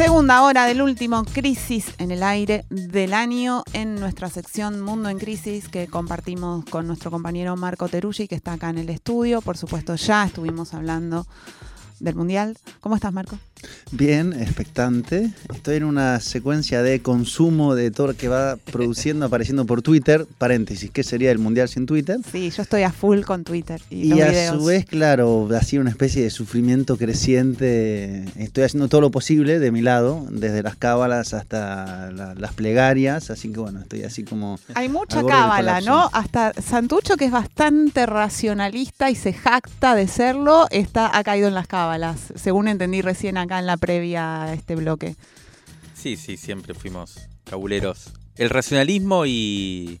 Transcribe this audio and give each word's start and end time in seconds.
Segunda 0.00 0.42
hora 0.44 0.64
del 0.64 0.80
último 0.80 1.24
Crisis 1.24 1.92
en 1.98 2.10
el 2.10 2.22
aire 2.22 2.64
del 2.70 3.12
año 3.12 3.64
en 3.74 3.96
nuestra 3.96 4.30
sección 4.30 4.80
Mundo 4.80 5.10
en 5.10 5.18
Crisis 5.18 5.68
que 5.68 5.88
compartimos 5.88 6.64
con 6.64 6.86
nuestro 6.86 7.10
compañero 7.10 7.54
Marco 7.54 7.86
Teruggi 7.86 8.26
que 8.26 8.34
está 8.34 8.54
acá 8.54 8.70
en 8.70 8.78
el 8.78 8.88
estudio. 8.88 9.42
Por 9.42 9.58
supuesto 9.58 9.96
ya 9.96 10.24
estuvimos 10.24 10.72
hablando 10.72 11.26
del 12.00 12.14
Mundial. 12.14 12.56
¿Cómo 12.80 12.96
estás, 12.96 13.12
Marco? 13.12 13.38
Bien, 13.92 14.32
expectante. 14.32 15.32
Estoy 15.52 15.76
en 15.76 15.84
una 15.84 16.20
secuencia 16.20 16.82
de 16.82 17.02
consumo 17.02 17.74
de 17.74 17.90
todo 17.90 18.08
lo 18.08 18.14
que 18.16 18.28
va 18.28 18.56
produciendo, 18.56 19.26
apareciendo 19.26 19.66
por 19.66 19.82
Twitter. 19.82 20.26
Paréntesis, 20.38 20.90
¿qué 20.90 21.02
sería 21.02 21.30
el 21.30 21.38
Mundial 21.38 21.68
sin 21.68 21.86
Twitter? 21.86 22.18
Sí, 22.30 22.50
yo 22.50 22.62
estoy 22.62 22.82
a 22.82 22.92
full 22.92 23.20
con 23.22 23.44
Twitter. 23.44 23.80
Y, 23.90 24.20
a 24.20 24.52
su 24.52 24.64
vez, 24.64 24.86
claro, 24.86 25.48
sido 25.62 25.82
una 25.82 25.90
especie 25.90 26.22
de 26.22 26.30
sufrimiento 26.30 26.96
creciente. 26.96 28.24
Estoy 28.36 28.64
haciendo 28.64 28.88
todo 28.88 29.02
lo 29.02 29.10
posible 29.10 29.58
de 29.58 29.70
mi 29.70 29.82
lado, 29.82 30.26
desde 30.30 30.62
las 30.62 30.76
cábalas 30.76 31.34
hasta 31.34 32.10
las 32.10 32.54
plegarias. 32.54 33.30
Así 33.30 33.52
que 33.52 33.60
bueno, 33.60 33.80
estoy 33.80 34.04
así 34.04 34.24
como... 34.24 34.58
Hay 34.74 34.88
mucha 34.88 35.24
cábala, 35.24 35.80
¿no? 35.80 36.08
Hasta 36.12 36.52
Santucho, 36.54 37.16
que 37.16 37.26
es 37.26 37.32
bastante 37.32 38.06
racionalista 38.06 39.10
y 39.10 39.16
se 39.16 39.32
jacta 39.32 39.94
de 39.94 40.08
serlo, 40.08 40.66
está, 40.70 41.16
ha 41.16 41.22
caído 41.24 41.48
en 41.48 41.54
las 41.54 41.66
cábalas, 41.66 41.89
según 42.34 42.68
entendí 42.68 43.02
recién 43.02 43.36
acá 43.36 43.58
en 43.58 43.66
la 43.66 43.76
previa 43.76 44.42
a 44.42 44.52
este 44.52 44.76
bloque. 44.76 45.16
Sí, 45.94 46.16
sí, 46.16 46.36
siempre 46.36 46.74
fuimos 46.74 47.28
cabuleros. 47.44 48.12
El 48.36 48.50
racionalismo 48.50 49.26
y, 49.26 50.00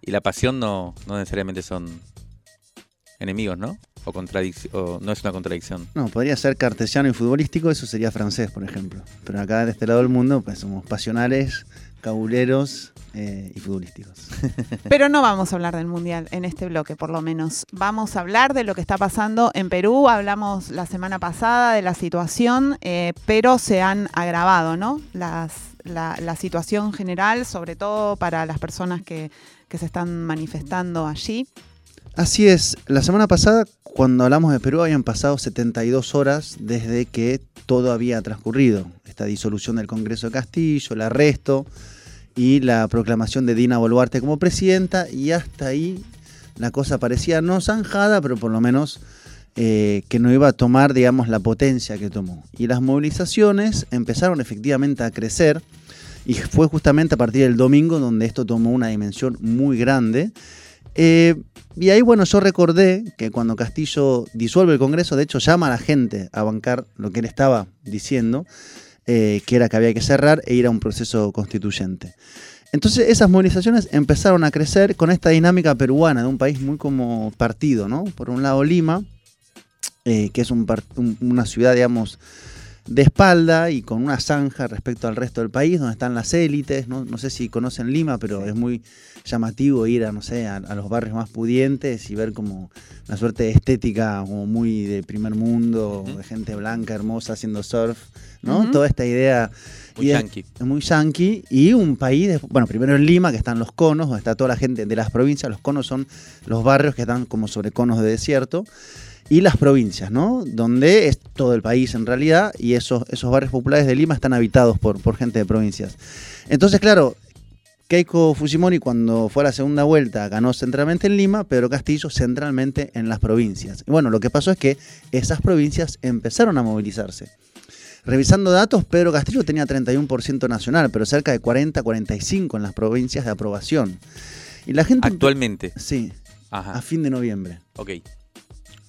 y 0.00 0.10
la 0.10 0.20
pasión 0.20 0.58
no, 0.58 0.94
no 1.06 1.18
necesariamente 1.18 1.62
son 1.62 2.00
enemigos, 3.18 3.56
¿no? 3.56 3.78
O, 4.04 4.10
o, 4.10 4.98
no 5.00 5.12
es 5.12 5.22
una 5.22 5.32
contradicción. 5.32 5.86
No, 5.94 6.08
podría 6.08 6.34
ser 6.36 6.56
cartesiano 6.56 7.08
y 7.08 7.12
futbolístico, 7.12 7.70
eso 7.70 7.86
sería 7.86 8.10
francés, 8.10 8.50
por 8.50 8.64
ejemplo. 8.64 9.02
Pero 9.24 9.40
acá 9.40 9.66
de 9.66 9.72
este 9.72 9.86
lado 9.86 10.00
del 10.00 10.08
mundo, 10.08 10.40
pues 10.40 10.58
somos 10.58 10.84
pasionales, 10.86 11.66
cabuleros 12.00 12.92
eh, 13.14 13.52
y 13.54 13.60
futbolísticos. 13.60 14.28
Pero 14.88 15.08
no 15.08 15.22
vamos 15.22 15.52
a 15.52 15.56
hablar 15.56 15.76
del 15.76 15.86
Mundial 15.86 16.28
en 16.30 16.44
este 16.44 16.66
bloque, 16.66 16.96
por 16.96 17.10
lo 17.10 17.22
menos. 17.22 17.66
Vamos 17.72 18.16
a 18.16 18.20
hablar 18.20 18.54
de 18.54 18.64
lo 18.64 18.74
que 18.74 18.80
está 18.80 18.98
pasando 18.98 19.50
en 19.54 19.68
Perú. 19.68 20.08
Hablamos 20.08 20.70
la 20.70 20.86
semana 20.86 21.18
pasada 21.18 21.74
de 21.74 21.82
la 21.82 21.94
situación, 21.94 22.78
eh, 22.80 23.12
pero 23.26 23.58
se 23.58 23.82
han 23.82 24.08
agravado, 24.12 24.76
¿no? 24.76 25.00
Las, 25.12 25.52
la, 25.84 26.36
situación 26.36 26.92
general, 26.92 27.44
sobre 27.46 27.76
todo 27.76 28.16
para 28.16 28.46
las 28.46 28.58
personas 28.58 29.02
que, 29.02 29.30
que 29.68 29.78
se 29.78 29.86
están 29.86 30.24
manifestando 30.24 31.06
allí. 31.06 31.46
Así 32.14 32.48
es, 32.48 32.76
la 32.86 33.02
semana 33.02 33.26
pasada 33.28 33.64
cuando 33.94 34.24
hablamos 34.24 34.52
de 34.52 34.60
Perú 34.60 34.82
habían 34.82 35.02
pasado 35.02 35.36
72 35.36 36.14
horas 36.14 36.56
desde 36.60 37.06
que 37.06 37.40
todo 37.66 37.92
había 37.92 38.22
transcurrido. 38.22 38.86
Esta 39.04 39.24
disolución 39.24 39.76
del 39.76 39.86
Congreso 39.86 40.28
de 40.28 40.32
Castillo, 40.32 40.94
el 40.94 41.02
arresto, 41.02 41.66
y 42.40 42.60
la 42.60 42.88
proclamación 42.88 43.44
de 43.44 43.54
Dina 43.54 43.76
Boluarte 43.76 44.18
como 44.18 44.38
presidenta 44.38 45.06
y 45.10 45.32
hasta 45.32 45.66
ahí 45.66 46.02
la 46.56 46.70
cosa 46.70 46.96
parecía 46.96 47.42
no 47.42 47.60
zanjada, 47.60 48.22
pero 48.22 48.38
por 48.38 48.50
lo 48.50 48.62
menos 48.62 49.00
eh, 49.56 50.04
que 50.08 50.18
no 50.18 50.32
iba 50.32 50.48
a 50.48 50.54
tomar, 50.54 50.94
digamos, 50.94 51.28
la 51.28 51.40
potencia 51.40 51.98
que 51.98 52.08
tomó. 52.08 52.42
Y 52.56 52.66
las 52.66 52.80
movilizaciones 52.80 53.86
empezaron 53.90 54.40
efectivamente 54.40 55.02
a 55.02 55.10
crecer 55.10 55.60
y 56.24 56.32
fue 56.32 56.66
justamente 56.66 57.14
a 57.14 57.18
partir 57.18 57.42
del 57.42 57.58
domingo 57.58 57.98
donde 57.98 58.24
esto 58.24 58.46
tomó 58.46 58.70
una 58.70 58.86
dimensión 58.88 59.36
muy 59.42 59.76
grande. 59.76 60.30
Eh, 60.94 61.34
y 61.76 61.90
ahí, 61.90 62.00
bueno, 62.00 62.24
yo 62.24 62.40
recordé 62.40 63.04
que 63.18 63.30
cuando 63.30 63.54
Castillo 63.54 64.24
disuelve 64.32 64.72
el 64.72 64.78
Congreso, 64.78 65.14
de 65.14 65.24
hecho 65.24 65.40
llama 65.40 65.66
a 65.66 65.70
la 65.70 65.78
gente 65.78 66.30
a 66.32 66.42
bancar 66.42 66.86
lo 66.96 67.10
que 67.10 67.20
él 67.20 67.26
estaba 67.26 67.66
diciendo, 67.84 68.46
eh, 69.12 69.42
que 69.44 69.56
era 69.56 69.68
que 69.68 69.76
había 69.76 69.92
que 69.92 70.00
cerrar 70.00 70.40
e 70.46 70.54
ir 70.54 70.66
a 70.66 70.70
un 70.70 70.78
proceso 70.78 71.32
constituyente. 71.32 72.14
Entonces 72.70 73.08
esas 73.08 73.28
movilizaciones 73.28 73.88
empezaron 73.90 74.44
a 74.44 74.52
crecer 74.52 74.94
con 74.94 75.10
esta 75.10 75.30
dinámica 75.30 75.74
peruana 75.74 76.22
de 76.22 76.28
un 76.28 76.38
país 76.38 76.60
muy 76.60 76.76
como 76.76 77.32
partido, 77.36 77.88
¿no? 77.88 78.04
Por 78.04 78.30
un 78.30 78.44
lado 78.44 78.62
Lima, 78.62 79.02
eh, 80.04 80.30
que 80.32 80.42
es 80.42 80.52
una 80.52 81.44
ciudad, 81.44 81.74
digamos, 81.74 82.20
de 82.86 83.02
espalda 83.02 83.70
y 83.70 83.82
con 83.82 84.02
una 84.02 84.18
zanja 84.18 84.66
respecto 84.66 85.08
al 85.08 85.16
resto 85.16 85.40
del 85.40 85.50
país, 85.50 85.78
donde 85.78 85.92
están 85.92 86.14
las 86.14 86.32
élites, 86.34 86.88
¿no? 86.88 87.04
no 87.04 87.18
sé 87.18 87.30
si 87.30 87.48
conocen 87.48 87.92
Lima, 87.92 88.18
pero 88.18 88.44
es 88.44 88.54
muy 88.54 88.82
llamativo 89.24 89.86
ir 89.86 90.04
a, 90.04 90.12
no 90.12 90.22
sé, 90.22 90.46
a, 90.46 90.60
los 90.60 90.88
barrios 90.88 91.14
más 91.14 91.28
pudientes 91.28 92.10
y 92.10 92.14
ver 92.14 92.32
como 92.32 92.70
una 93.08 93.16
suerte 93.16 93.44
de 93.44 93.50
estética 93.50 94.22
como 94.26 94.46
muy 94.46 94.84
de 94.84 95.02
primer 95.02 95.34
mundo, 95.34 96.04
de 96.16 96.24
gente 96.24 96.54
blanca, 96.56 96.94
hermosa, 96.94 97.34
haciendo 97.34 97.62
surf, 97.62 97.98
¿no? 98.42 98.70
Toda 98.70 98.86
esta 98.86 99.04
idea... 99.04 99.50
Muy 99.96 100.06
yankee. 100.06 100.44
Es, 100.58 100.66
muy 100.66 100.80
yankee. 100.80 101.44
Y 101.50 101.74
un 101.74 101.96
país, 101.96 102.40
bueno, 102.48 102.66
primero 102.66 102.96
en 102.96 103.04
Lima, 103.04 103.30
que 103.30 103.36
están 103.36 103.58
los 103.58 103.72
conos, 103.72 104.06
donde 104.06 104.20
está 104.20 104.34
toda 104.34 104.48
la 104.48 104.56
gente 104.56 104.86
de 104.86 104.96
las 104.96 105.10
provincias. 105.10 105.50
Los 105.50 105.60
conos 105.60 105.86
son 105.86 106.06
los 106.46 106.64
barrios 106.64 106.94
que 106.94 107.02
están 107.02 107.26
como 107.26 107.48
sobre 107.48 107.70
conos 107.70 108.00
de 108.00 108.08
desierto 108.08 108.64
y 109.30 109.40
las 109.40 109.56
provincias, 109.56 110.10
¿no? 110.10 110.44
Donde 110.44 111.06
es 111.06 111.18
todo 111.18 111.54
el 111.54 111.62
país 111.62 111.94
en 111.94 112.04
realidad 112.04 112.52
y 112.58 112.74
esos, 112.74 113.04
esos 113.08 113.30
barrios 113.30 113.52
populares 113.52 113.86
de 113.86 113.94
Lima 113.94 114.12
están 114.12 114.32
habitados 114.32 114.78
por, 114.78 115.00
por 115.00 115.16
gente 115.16 115.38
de 115.38 115.46
provincias. 115.46 115.96
Entonces, 116.48 116.80
claro, 116.80 117.16
Keiko 117.86 118.34
Fujimori 118.34 118.80
cuando 118.80 119.28
fue 119.28 119.44
a 119.44 119.46
la 119.46 119.52
segunda 119.52 119.84
vuelta 119.84 120.28
ganó 120.28 120.52
centralmente 120.52 121.06
en 121.06 121.16
Lima, 121.16 121.44
Pedro 121.44 121.70
Castillo 121.70 122.10
centralmente 122.10 122.90
en 122.94 123.08
las 123.08 123.20
provincias. 123.20 123.84
Y 123.86 123.92
bueno, 123.92 124.10
lo 124.10 124.18
que 124.18 124.30
pasó 124.30 124.50
es 124.50 124.58
que 124.58 124.76
esas 125.12 125.40
provincias 125.40 126.00
empezaron 126.02 126.58
a 126.58 126.64
movilizarse. 126.64 127.30
Revisando 128.04 128.50
datos, 128.50 128.84
Pedro 128.84 129.12
Castillo 129.12 129.44
tenía 129.44 129.64
31% 129.64 130.48
nacional, 130.48 130.90
pero 130.90 131.06
cerca 131.06 131.30
de 131.30 131.40
40-45 131.40 132.56
en 132.56 132.62
las 132.64 132.72
provincias 132.72 133.24
de 133.24 133.30
aprobación. 133.30 134.00
Y 134.66 134.72
la 134.72 134.84
gente 134.84 135.06
Actualmente. 135.06 135.72
Sí. 135.76 136.12
A 136.50 136.82
fin 136.82 137.04
de 137.04 137.10
noviembre. 137.10 137.60
Ok. 137.76 137.90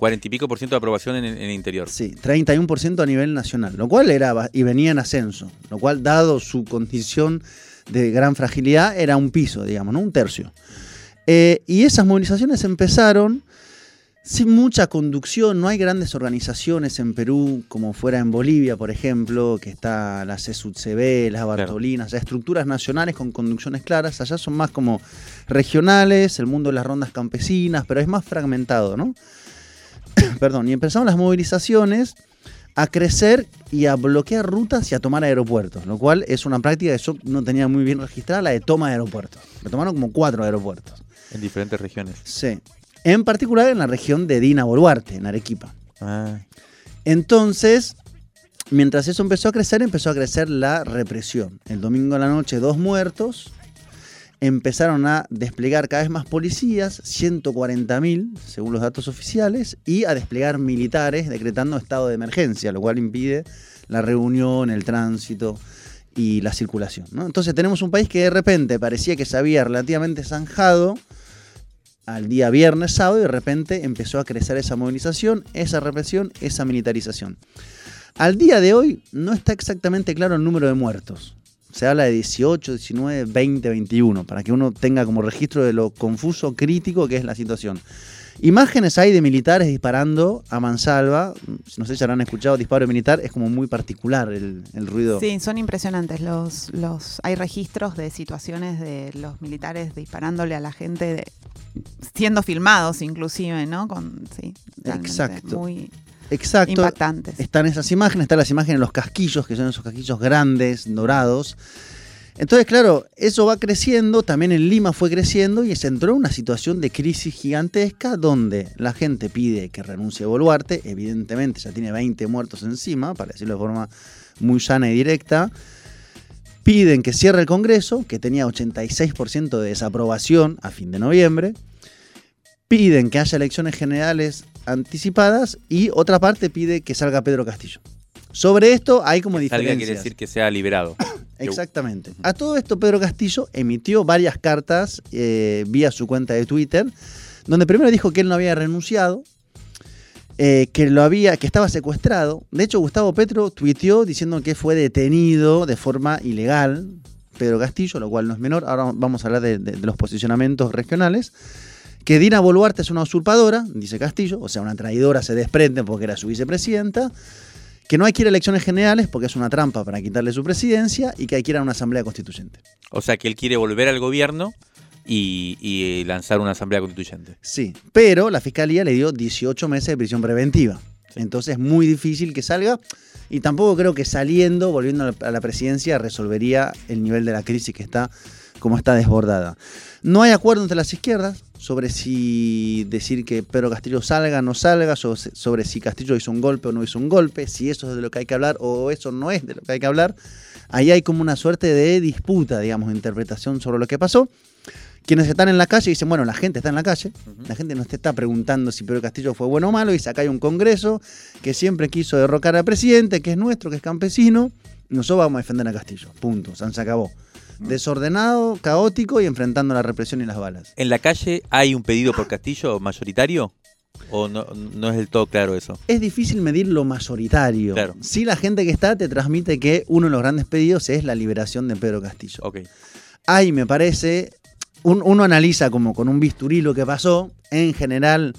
40 0.02 0.28
y 0.28 0.32
pico 0.32 0.48
por 0.48 0.58
ciento 0.58 0.74
de 0.74 0.78
aprobación 0.78 1.16
en, 1.16 1.26
el 1.26 1.52
interior. 1.52 1.88
Sí, 1.88 2.16
31% 2.20 3.04
a 3.04 3.06
nivel 3.06 3.36
nacional, 3.36 3.76
lo 3.78 3.88
cual 3.88 4.10
era 4.10 4.50
y 4.52 4.64
venía 4.64 4.90
en 4.90 4.98
ascenso, 4.98 5.52
lo 5.70 5.78
cual 5.78 6.02
dado 6.02 6.40
su 6.40 6.66
condición 6.66 7.44
de 7.88 8.10
gran 8.10 8.36
fragilidad, 8.36 8.98
era 8.98 9.16
un 9.16 9.30
piso, 9.30 9.64
digamos, 9.64 9.94
¿no? 9.94 10.00
un 10.00 10.12
tercio. 10.12 10.54
Eh, 11.28 11.62
y 11.68 11.84
esas 11.84 12.08
movilizaciones 12.08 12.64
empezaron 12.64 13.44
sin 14.24 14.50
mucha 14.50 14.88
conducción, 14.88 15.62
no 15.62 15.68
hay 15.68 15.78
grandes 15.78 16.16
organizaciones 16.16 16.98
en 16.98 17.14
Perú 17.14 17.64
como 17.68 17.94
fuera 17.94 18.18
en 18.18 18.32
Bolivia, 18.32 18.78
por 18.78 18.90
ejemplo, 18.90 19.60
que 19.62 19.70
está 19.70 20.26
la 20.26 20.38
CSUCB, 20.38 21.30
las 21.32 21.46
Bartolinas, 21.46 22.12
estructuras 22.14 22.66
nacionales 22.66 23.16
con 23.16 23.32
conducciones 23.32 23.84
claras, 23.84 24.20
allá 24.20 24.40
son 24.40 24.56
más 24.56 24.72
como 24.72 25.00
regionales, 25.48 26.40
el 26.40 26.48
mundo 26.48 26.72
de 26.72 26.74
las 26.74 26.88
rondas 26.88 27.12
campesinas, 27.12 27.86
pero 27.88 28.00
es 28.00 28.08
más 28.08 28.26
fragmentado, 28.26 28.98
¿no? 28.98 29.14
Perdón, 30.40 30.68
y 30.68 30.74
empezaron 30.74 31.06
las 31.06 31.18
movilizaciones 31.18 32.16
a 32.76 32.88
crecer 32.88 33.48
y 33.70 33.86
a 33.86 33.96
bloquear 33.96 34.46
rutas 34.46 34.92
y 34.92 34.96
a 34.96 35.00
tomar 35.00 35.24
aeropuertos, 35.24 35.86
lo 35.86 35.98
cual 35.98 36.24
es 36.28 36.46
una 36.46 36.60
práctica 36.60 36.96
que 36.96 37.04
yo 37.04 37.16
no 37.24 37.44
tenía 37.44 37.68
muy 37.68 37.84
bien 37.84 38.00
registrada, 38.00 38.42
la 38.42 38.50
de 38.52 38.60
toma 38.60 38.88
de 38.88 38.94
aeropuertos. 38.94 39.42
Me 39.64 39.70
tomaron 39.70 39.94
como 39.94 40.12
cuatro 40.12 40.44
aeropuertos. 40.44 41.04
En 41.32 41.42
diferentes 41.42 41.80
regiones. 41.80 42.16
Sí. 42.24 42.60
En 43.04 43.24
particular 43.24 43.68
en 43.70 43.80
la 43.80 43.88
región 43.88 44.28
de 44.28 44.40
Dina 44.40 44.64
Boluarte, 44.64 45.16
en 45.16 45.26
Arequipa. 45.26 45.74
Ah. 46.00 46.40
Entonces, 47.04 47.96
mientras 48.70 49.08
eso 49.08 49.24
empezó 49.24 49.50
a 49.50 49.52
crecer, 49.52 49.82
empezó 49.82 50.10
a 50.10 50.14
crecer 50.14 50.50
la 50.50 50.84
represión. 50.84 51.60
El 51.66 51.82
domingo 51.82 52.16
a 52.16 52.20
la 52.20 52.30
noche, 52.30 52.60
dos 52.60 52.78
muertos, 52.78 53.52
empezaron 54.42 55.06
a 55.06 55.26
desplegar 55.30 55.88
cada 55.88 56.02
vez 56.02 56.10
más 56.10 56.26
policías, 56.26 57.02
140.000 57.04 58.38
según 58.40 58.74
los 58.74 58.82
datos 58.82 59.08
oficiales, 59.08 59.78
y 59.86 60.04
a 60.06 60.16
desplegar 60.16 60.58
militares 60.58 61.30
decretando 61.30 61.78
estado 61.78 62.08
de 62.08 62.16
emergencia, 62.16 62.72
lo 62.72 62.82
cual 62.82 62.98
impide 62.98 63.44
la 63.88 64.02
reunión, 64.02 64.72
el 64.72 64.84
tránsito 64.84 65.60
y 66.16 66.42
la 66.42 66.54
circulación. 66.54 67.06
Entonces 67.14 67.54
tenemos 67.54 67.84
un 67.84 67.92
país 67.92 68.10
que 68.10 68.24
de 68.24 68.30
repente 68.32 68.80
parecía 68.80 69.16
que 69.16 69.26
se 69.26 69.38
había 69.38 69.64
relativamente 69.64 70.24
zanjado 70.24 70.98
al 72.08 72.28
día 72.28 72.50
viernes, 72.50 72.94
sábado, 72.94 73.20
y 73.20 73.22
de 73.22 73.28
repente 73.28 73.86
empezó 73.86 74.20
a 74.20 74.26
crecer 74.26 74.58
esa 74.58 74.76
movilización, 74.76 75.46
esa 75.54 75.80
represión, 75.80 76.34
esa 76.42 76.66
militarización. 76.66 77.38
Al 78.18 78.38
día 78.38 78.60
de 78.60 78.74
hoy 78.74 79.04
no 79.12 79.34
está 79.34 79.54
exactamente 79.54 80.16
claro 80.16 80.36
el 80.36 80.44
número 80.44 80.68
de 80.68 80.74
muertos. 80.74 81.36
Se 81.74 81.88
habla 81.88 82.04
de 82.04 82.12
18, 82.12 82.74
19, 82.74 83.26
20, 83.26 83.70
21, 83.70 84.24
para 84.24 84.44
que 84.44 84.52
uno 84.52 84.72
tenga 84.72 85.06
como 85.06 85.22
registro 85.22 85.64
de 85.64 85.74
lo 85.74 85.90
confuso, 85.90 86.56
crítico 86.56 87.08
que 87.08 87.18
es 87.18 87.24
la 87.24 87.36
situación. 87.36 87.80
Imágenes 88.44 88.98
hay 88.98 89.12
de 89.12 89.22
militares 89.22 89.68
disparando 89.68 90.44
a 90.50 90.60
mansalva. 90.60 91.34
No 91.78 91.86
sé 91.86 91.96
si 91.96 92.04
habrán 92.04 92.22
escuchado 92.22 92.58
disparo 92.58 92.88
militar, 92.88 93.20
es 93.20 93.32
como 93.32 93.50
muy 93.50 93.68
particular 93.68 94.32
el, 94.32 94.64
el 94.74 94.88
ruido. 94.88 95.20
Sí, 95.20 95.40
son 95.40 95.58
impresionantes. 95.60 96.22
Los, 96.22 96.74
los, 96.74 97.20
hay 97.24 97.36
registros 97.36 97.96
de 97.96 98.10
situaciones 98.10 98.80
de 98.80 99.12
los 99.14 99.42
militares 99.42 99.94
disparándole 99.94 100.56
a 100.56 100.60
la 100.60 100.72
gente, 100.72 101.14
de, 101.14 101.24
siendo 102.16 102.42
filmados 102.42 103.02
inclusive, 103.02 103.68
¿no? 103.68 103.88
Con, 103.88 104.28
sí, 104.36 104.54
Exacto. 104.86 105.60
Muy 105.60 105.92
Exacto. 106.32 106.72
impactantes. 106.72 107.40
Están 107.40 107.66
esas 107.66 107.92
imágenes, 107.92 108.24
están 108.24 108.40
las 108.40 108.50
imágenes 108.50 108.78
de 108.78 108.82
los 108.82 108.92
casquillos, 108.92 109.46
que 109.46 109.56
son 109.56 109.68
esos 109.68 109.84
casquillos 109.84 110.20
grandes, 110.20 110.94
dorados. 110.94 111.58
Entonces, 112.38 112.66
claro, 112.66 113.06
eso 113.18 113.46
va 113.46 113.58
creciendo, 113.58 114.24
también 114.24 114.54
en 114.54 114.70
Lima 114.70 114.94
fue 114.94 115.10
creciendo 115.10 115.64
y 115.64 115.76
se 115.76 115.88
entró 115.88 116.12
en 116.12 116.18
una 116.18 116.32
situación 116.32 116.80
de 116.80 116.90
crisis 116.90 117.36
gigantesca 117.36 118.16
donde 118.16 118.70
la 118.78 118.94
gente 118.94 119.30
pide 119.30 119.70
que 119.70 119.84
renuncie 119.84 120.26
Boluarte, 120.26 120.82
evidentemente 120.86 121.60
ya 121.60 121.72
tiene 121.72 121.92
20 121.92 122.26
muertos 122.28 122.64
encima, 122.64 123.14
para 123.14 123.34
decirlo 123.34 123.56
de 123.56 123.60
forma 123.60 123.90
muy 124.40 124.60
sana 124.60 124.90
y 124.90 124.94
directa. 124.94 125.52
Piden 126.64 127.04
que 127.04 127.12
cierre 127.12 127.42
el 127.42 127.48
Congreso, 127.48 128.06
que 128.08 128.18
tenía 128.18 128.48
86% 128.48 129.60
de 129.60 129.70
desaprobación 129.70 130.58
a 130.62 130.72
fin 130.72 130.92
de 130.92 131.00
noviembre. 131.00 131.54
Piden 132.68 133.10
que 133.10 133.20
haya 133.20 133.36
elecciones 133.36 133.76
generales 133.76 134.46
anticipadas 134.66 135.58
y 135.70 135.90
otra 135.94 136.20
parte 136.20 136.50
pide 136.50 136.82
que 136.82 136.96
salga 136.96 137.22
Pedro 137.24 137.46
Castillo. 137.46 137.80
Sobre 138.32 138.74
esto 138.74 139.02
hay 139.06 139.20
como 139.22 139.38
Salga 139.38 139.44
diferencias. 139.44 139.78
quiere 139.78 139.94
decir 139.96 140.16
que 140.16 140.28
sea 140.28 140.50
liberado. 140.50 140.96
Exactamente. 141.40 142.14
A 142.24 142.34
todo 142.34 142.56
esto, 142.56 142.80
Pedro 142.80 143.00
Castillo 143.00 143.50
emitió 143.52 144.04
varias 144.06 144.38
cartas 144.38 145.02
eh, 145.12 145.66
vía 145.68 145.92
su 145.92 146.06
cuenta 146.08 146.34
de 146.36 146.46
Twitter, 146.46 146.86
donde 147.48 147.66
primero 147.66 147.90
dijo 147.92 148.12
que 148.12 148.22
él 148.22 148.30
no 148.30 148.36
había 148.36 148.54
renunciado, 148.56 149.24
eh, 150.38 150.68
que 150.72 150.90
lo 150.90 151.02
había, 151.04 151.36
que 151.38 151.48
estaba 151.48 151.68
secuestrado. 151.68 152.44
De 152.52 152.64
hecho, 152.64 152.80
Gustavo 152.80 153.14
Petro 153.14 153.50
tuiteó 153.52 154.06
diciendo 154.06 154.42
que 154.42 154.56
fue 154.56 154.76
detenido 154.76 155.66
de 155.66 155.76
forma 155.76 156.20
ilegal. 156.24 156.88
Pedro 157.38 157.58
Castillo, 157.60 158.00
lo 158.00 158.10
cual 158.10 158.28
no 158.28 158.34
es 158.36 158.40
menor. 158.40 158.66
Ahora 158.68 158.92
vamos 158.94 159.24
a 159.24 159.28
hablar 159.28 159.42
de, 159.42 159.58
de- 159.58 159.72
de 159.72 159.86
los 159.88 159.96
posicionamientos 159.98 160.72
regionales. 160.72 161.34
Que 162.04 162.20
Dina 162.20 162.40
Boluarte 162.40 162.82
es 162.82 162.90
una 162.92 163.04
usurpadora, 163.04 163.64
dice 163.74 164.00
Castillo, 164.00 164.40
o 164.42 164.50
sea, 164.50 164.62
una 164.62 164.76
traidora 164.76 165.22
se 165.22 165.36
desprende 165.36 165.84
porque 165.84 166.06
era 166.06 166.18
su 166.18 166.28
vicepresidenta 166.28 167.12
que 167.88 167.98
no 167.98 168.06
hay 168.06 168.14
que 168.14 168.22
ir 168.24 168.28
a 168.28 168.30
elecciones 168.30 168.64
generales 168.64 169.08
porque 169.08 169.28
es 169.28 169.36
una 169.36 169.50
trampa 169.50 169.84
para 169.84 170.02
quitarle 170.02 170.32
su 170.32 170.44
presidencia 170.44 171.14
y 171.18 171.28
que 171.28 171.36
hay 171.36 171.44
que 171.44 171.52
ir 171.52 171.58
a 171.58 171.62
una 171.62 171.74
asamblea 171.74 172.04
constituyente. 172.04 172.60
O 172.90 173.02
sea 173.02 173.18
que 173.18 173.28
él 173.28 173.36
quiere 173.36 173.58
volver 173.58 173.88
al 173.90 174.00
gobierno 174.00 174.54
y, 175.06 175.58
y 175.60 176.04
lanzar 176.06 176.40
una 176.40 176.52
asamblea 176.52 176.80
constituyente. 176.80 177.36
Sí, 177.42 177.74
pero 177.92 178.30
la 178.30 178.40
fiscalía 178.42 178.84
le 178.84 178.94
dio 178.94 179.12
18 179.12 179.68
meses 179.68 179.88
de 179.88 179.98
prisión 179.98 180.22
preventiva. 180.22 180.80
Entonces 181.16 181.54
es 181.54 181.60
muy 181.60 181.86
difícil 181.86 182.34
que 182.34 182.42
salga 182.42 182.80
y 183.30 183.42
tampoco 183.42 183.76
creo 183.76 183.94
que 183.94 184.06
saliendo, 184.06 184.72
volviendo 184.72 185.04
a 185.04 185.08
la- 185.20 185.28
a 185.28 185.32
la 185.32 185.42
presidencia, 185.42 185.98
resolvería 185.98 186.72
el 186.88 187.04
nivel 187.04 187.26
de 187.26 187.34
la 187.34 187.44
crisis 187.44 187.76
que 187.76 187.84
está 187.84 188.10
como 188.60 188.78
está 188.78 188.96
desbordada. 188.96 189.58
No 190.02 190.22
hay 190.22 190.32
acuerdo 190.32 190.64
entre 190.64 190.76
las 190.78 190.94
izquierdas 190.94 191.44
sobre 191.62 191.90
si 191.92 192.86
decir 192.90 193.24
que 193.24 193.44
Pedro 193.44 193.70
Castillo 193.70 194.02
salga, 194.02 194.42
no 194.42 194.56
salga, 194.56 194.96
so- 194.96 195.16
sobre 195.16 195.64
si 195.64 195.80
Castillo 195.80 196.16
hizo 196.16 196.32
un 196.32 196.42
golpe 196.42 196.70
o 196.70 196.72
no 196.72 196.84
hizo 196.84 196.98
un 196.98 197.08
golpe, 197.08 197.46
si 197.48 197.70
eso 197.70 197.88
es 197.88 197.96
de 197.96 198.02
lo 198.02 198.10
que 198.10 198.18
hay 198.18 198.26
que 198.26 198.34
hablar 198.34 198.58
o 198.60 198.90
eso 198.90 199.12
no 199.12 199.30
es 199.30 199.46
de 199.46 199.54
lo 199.54 199.62
que 199.62 199.74
hay 199.74 199.80
que 199.80 199.86
hablar. 199.86 200.16
Ahí 200.70 200.90
hay 200.90 201.04
como 201.04 201.22
una 201.22 201.36
suerte 201.36 201.68
de 201.72 202.02
disputa, 202.02 202.60
digamos, 202.62 202.90
de 202.90 202.96
interpretación 202.96 203.62
sobre 203.62 203.78
lo 203.78 203.86
que 203.86 204.00
pasó. 204.00 204.28
Quienes 205.06 205.28
están 205.28 205.50
en 205.50 205.60
la 205.60 205.68
calle 205.68 205.92
dicen, 205.92 206.10
bueno, 206.10 206.26
la 206.26 206.34
gente 206.34 206.58
está 206.58 206.70
en 206.70 206.76
la 206.76 206.84
calle, 206.84 207.12
la 207.48 207.56
gente 207.56 207.76
no 207.76 207.86
te 207.86 207.96
está 207.96 208.12
preguntando 208.14 208.72
si 208.72 208.84
Pedro 208.84 209.00
Castillo 209.00 209.36
fue 209.36 209.46
bueno 209.46 209.70
o 209.70 209.72
malo, 209.72 209.94
y 209.94 210.00
acá 210.04 210.24
hay 210.24 210.30
un 210.30 210.40
congreso 210.40 211.00
que 211.44 211.54
siempre 211.54 211.90
quiso 211.90 212.18
derrocar 212.18 212.56
al 212.56 212.66
presidente, 212.66 213.22
que 213.22 213.32
es 213.32 213.38
nuestro, 213.38 213.70
que 213.70 213.76
es 213.76 213.84
campesino, 213.84 214.52
nosotros 214.90 215.20
vamos 215.20 215.38
a 215.38 215.42
defender 215.44 215.68
a 215.68 215.74
Castillo. 215.74 216.10
Punto, 216.20 216.56
se 216.56 216.82
acabó. 216.82 217.12
Desordenado, 217.68 218.58
caótico 218.62 219.22
y 219.22 219.26
enfrentando 219.26 219.74
la 219.74 219.82
represión 219.82 220.22
y 220.22 220.26
las 220.26 220.38
balas. 220.38 220.74
¿En 220.76 220.90
la 220.90 221.00
calle 221.00 221.42
hay 221.50 221.74
un 221.76 221.84
pedido 221.84 222.12
por 222.14 222.28
Castillo 222.28 222.80
mayoritario? 222.80 223.54
¿O 224.10 224.28
no, 224.28 224.46
no 224.76 224.90
es 224.90 224.98
del 224.98 225.08
todo 225.08 225.26
claro 225.28 225.56
eso? 225.56 225.78
Es 225.88 226.02
difícil 226.02 226.42
medir 226.42 226.68
lo 226.68 226.84
mayoritario. 226.84 227.74
Claro. 227.76 227.96
Sí, 228.02 228.26
la 228.26 228.36
gente 228.36 228.66
que 228.66 228.72
está 228.72 228.96
te 228.98 229.08
transmite 229.08 229.60
que 229.60 229.86
uno 229.88 230.08
de 230.08 230.12
los 230.12 230.22
grandes 230.22 230.46
pedidos 230.46 230.90
es 230.90 231.04
la 231.04 231.16
liberación 231.16 231.68
de 231.68 231.76
Pedro 231.76 232.02
Castillo. 232.02 232.40
Ok. 232.44 232.60
Ahí 233.28 233.52
me 233.52 233.66
parece, 233.66 234.34
un- 234.84 235.02
uno 235.06 235.24
analiza 235.24 235.70
como 235.70 235.94
con 235.94 236.10
un 236.10 236.20
bisturí 236.20 236.62
lo 236.62 236.74
que 236.74 236.86
pasó, 236.86 237.32
en 237.52 237.74
general 237.74 238.34